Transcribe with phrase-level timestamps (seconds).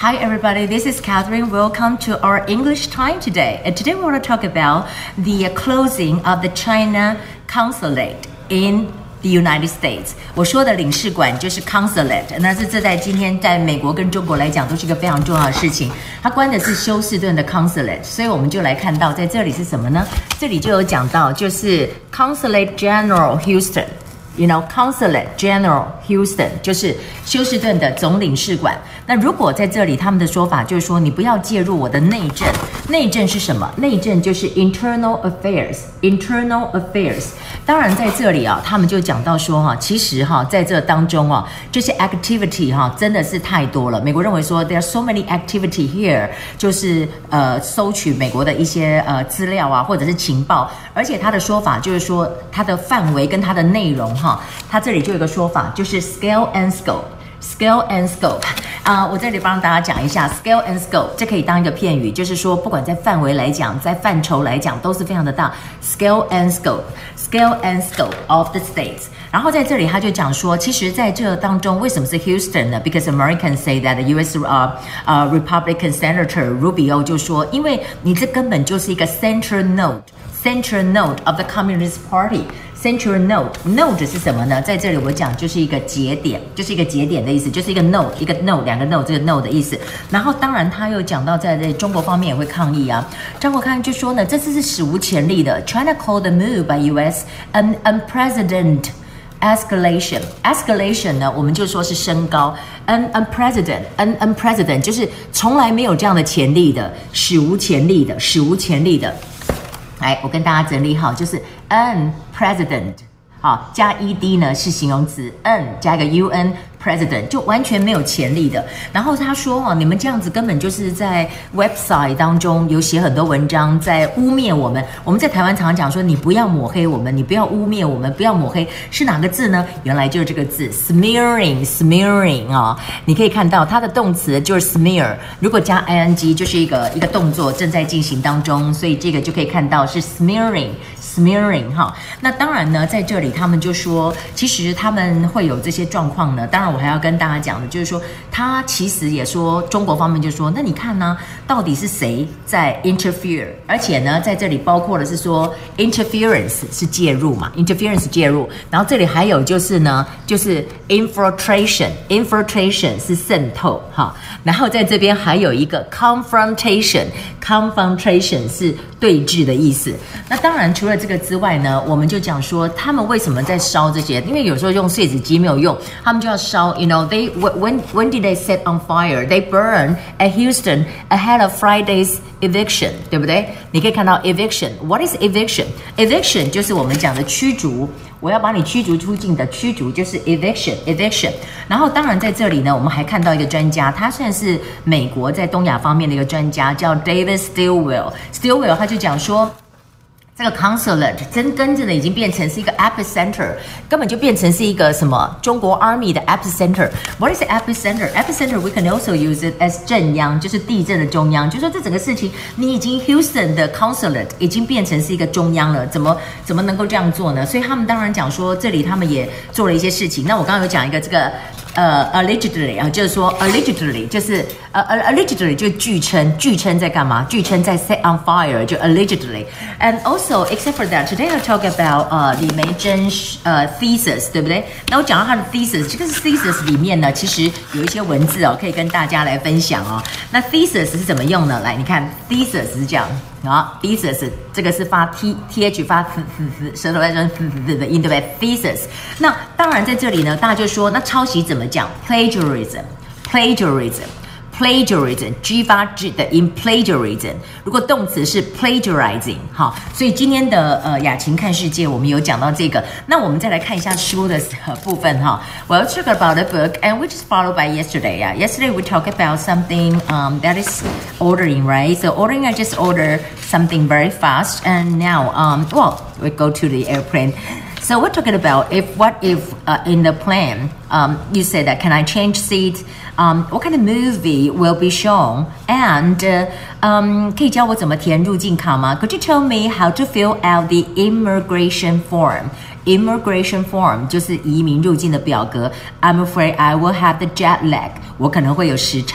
[0.00, 0.66] Hi, everybody.
[0.66, 1.50] This is Catherine.
[1.50, 3.60] Welcome to our English time today.
[3.64, 9.30] And today we want to talk about the closing of the China consulate in the
[9.30, 10.12] United States.
[10.34, 15.90] 我说的领事馆就是 consulate，那是这在今天在美国跟中国来讲都是一个非常重要的事情。
[16.22, 20.06] 它关的是休斯顿的 consulate，所以我们就来看到在这里是什么呢？
[20.38, 23.86] 这里就有讲到就是 Consulate General Houston。
[24.37, 26.95] You know, Consulate General Houston 就是
[27.25, 28.79] 休斯顿的总领事馆。
[29.05, 32.47] 那如果在这里，他们的说法就是说，你不要介入我的内政。
[32.87, 33.69] 内政是什么？
[33.75, 35.79] 内政就是 Internal Affairs。
[36.01, 37.25] Internal Affairs。
[37.71, 44.01] 当然，在这里啊，他们就讲到说哈，其实哈，在这当中啊，这些 activity 哈，真的是太多了。
[44.01, 50.69] 美国认为说，there are so many activity here，就是呃，收取美国的一些呃资料啊，或者是情报。
[50.93, 54.13] 而且他的说法就是说，它的范围跟它的内容。
[54.17, 58.41] 哈，它这里就有一个说法，就是 scale and scope，scale and scope
[58.82, 69.06] 啊，我这里帮大家讲一下 scale and scope，这可以当一个片语，就是说不管在范围来讲，在范畴来讲都是非常的大，scale and scope，scale and scope of the states。
[69.32, 72.80] 然后在这里他就讲说，其实在这当中为什么是 Houston 呢？
[72.82, 74.38] Because Americans say that the U.S.
[74.38, 74.72] 呃
[75.04, 82.44] 呃 Republican Senator Rubio 就说，因为你这根本就是一个 central node，central node of the Communist Party。
[82.81, 84.59] Central node，node 是什么呢？
[84.63, 89.79] 在这里我讲就是一个节点，就是一个节点的意思，就是一个 node，一个 node，两个 node，这个 node 的意思。
[90.09, 93.07] 然后当然他又讲到在这中国方面也会抗议啊。
[93.39, 95.63] 张国康就说呢，这次是史无前例的。
[95.65, 97.23] China called the move by U.S.
[97.53, 98.89] an unprecedented
[99.41, 100.21] escalation。
[100.43, 102.55] escalation 呢，我们就说是升高。
[102.87, 109.13] un unprecedented，un unprecedented 就是从来没有这样的前例的，史无前例的，史无前例的。
[109.99, 111.39] 来，我跟大家整理好，就是
[111.71, 112.95] n president，
[113.39, 116.51] 好，加 ed 呢是形容词，n 加一个 un。
[116.83, 118.65] President 就完全没有潜力的。
[118.91, 124.83] 然后他说：“哦，你们这样子根本就是在 website 当中有写很多文章，在污蔑我们。
[125.03, 129.63] 我们在台湾常常讲说，你不要抹黑我们，你不要污蔑我们，不要抹黑，是哪个字呢？
[129.83, 132.77] 原来就是这个字，smearing，smearing 啊、哦。
[133.05, 146.47] 你可以看到它的动词就是 smear，如果加 ing 就是一个一个动作正在进行当中，所以这个就可以看到是 smearing，smearing 哈、那当然呢，在这里他们就说，其实他们会有这些状况呢。
[146.47, 146.70] 当然。
[146.73, 148.01] 我还要跟大家讲的，就是说，
[148.31, 153.47] 他其实也说，中国方面就说，那你看呢，到底是谁在 interfere？
[153.67, 158.49] 而且呢，在这里包括的是说，interference 是介入嘛，interference 介入。
[158.69, 164.15] 然后这里还有就是呢，就是 infiltration，infiltration 是渗透哈。
[164.43, 169.93] 然后在这边还有一个 confrontation，confrontation 是对峙的意思。
[170.29, 174.21] 那当然，除了这个之外呢，我们就讲说，他们为什么在烧这些？
[174.21, 176.60] 因为有时候用碎纸机没有用，他们就要烧。
[176.60, 179.26] You know, they when when did they set on fire?
[179.26, 183.48] They burn at Houston ahead of Friday's eviction，对不对？
[183.70, 185.66] 你可以看到 eviction。What is eviction?
[185.96, 187.88] Eviction 就是我们讲的驱逐，
[188.20, 191.32] 我要把你驱逐出境的驱逐就是 eviction eviction。
[191.68, 199.50] 然后当然在这里呢，我们还看到一个专家，他算是美国在东亚方面的一个专家，叫 David Stilwell。Stilwell 他就讲说。
[200.37, 203.51] 这个 consulate 真跟着的已经变成是一个 epicenter，
[203.87, 206.89] 根本就变成是一个什么中国 army 的 epicenter。
[207.19, 211.49] What is epicenter？Epicenter we can also use it as 震央，就是地震的中央。
[211.49, 217.45] 就说这整个事情，你已经 Houston 的 consulate 已经变成是一个中央了，怎么怎么能够这样做呢？
[217.45, 220.25] 所以他们当然讲说，这里他们也做了一些事情。
[220.25, 221.31] 那我刚刚有讲一个这个。
[221.73, 227.25] 呃、，allegedly，啊，就是说 allegedly 就是呃、allegedly 就据称，据称在干嘛？
[227.29, 229.45] 据称在 set on fire 就 allegedly。
[229.79, 233.09] And also except for that, today I talk about 呃、uh, 李梅珍
[233.43, 234.65] 呃、thesis 对不对？
[234.89, 240.01] 那我讲到他的 thesis，这个是 thesis 里面呢，其实有一些文字哦，可以跟大家来分享哦。
[240.31, 241.61] 那 thesis 是怎么用呢？
[241.63, 243.07] 来，你看 thesis 是这样。
[243.43, 248.81] 啊，thesis 这个是发 t t h 发嘶嘶嘶舌头在说 th th 的音对不对？thesis。
[249.17, 254.03] 那当然在这里呢，大家就说那抄袭怎么讲？plagiarism，plagiarism。
[254.60, 257.34] Plagiarism，G 发 G 的音，plagiarism。
[257.62, 262.82] 如果动词是 plagiarizing，好，所以今天的呃雅琴看世界，我们有讲到这个。
[263.06, 264.40] 那我们再来看一下书的
[264.82, 265.42] 部分哈。
[265.68, 268.18] Well, talk about the book, and which is followed by yesterday.
[268.18, 270.82] Yeah, yesterday we talked about something um that is
[271.18, 271.94] ordering, right?
[271.94, 276.66] So ordering, I just order something very fast, and now um well we go to
[276.66, 277.34] the airplane.
[277.80, 281.80] So we're talking about if what if uh, in the plan um, you said that
[281.80, 282.84] can I change seats?
[283.18, 285.46] Um, what kind of movie will be shown?
[285.68, 286.46] And uh,
[286.82, 288.94] um, 可以教我怎么填入境卡吗？
[289.00, 292.50] Could you tell me how to fill out the immigration form?
[292.84, 295.72] Immigration form 就是移民入境的表格。
[296.02, 297.90] I'm afraid I will have the jet lag.
[298.18, 299.14] 我可能会有时差。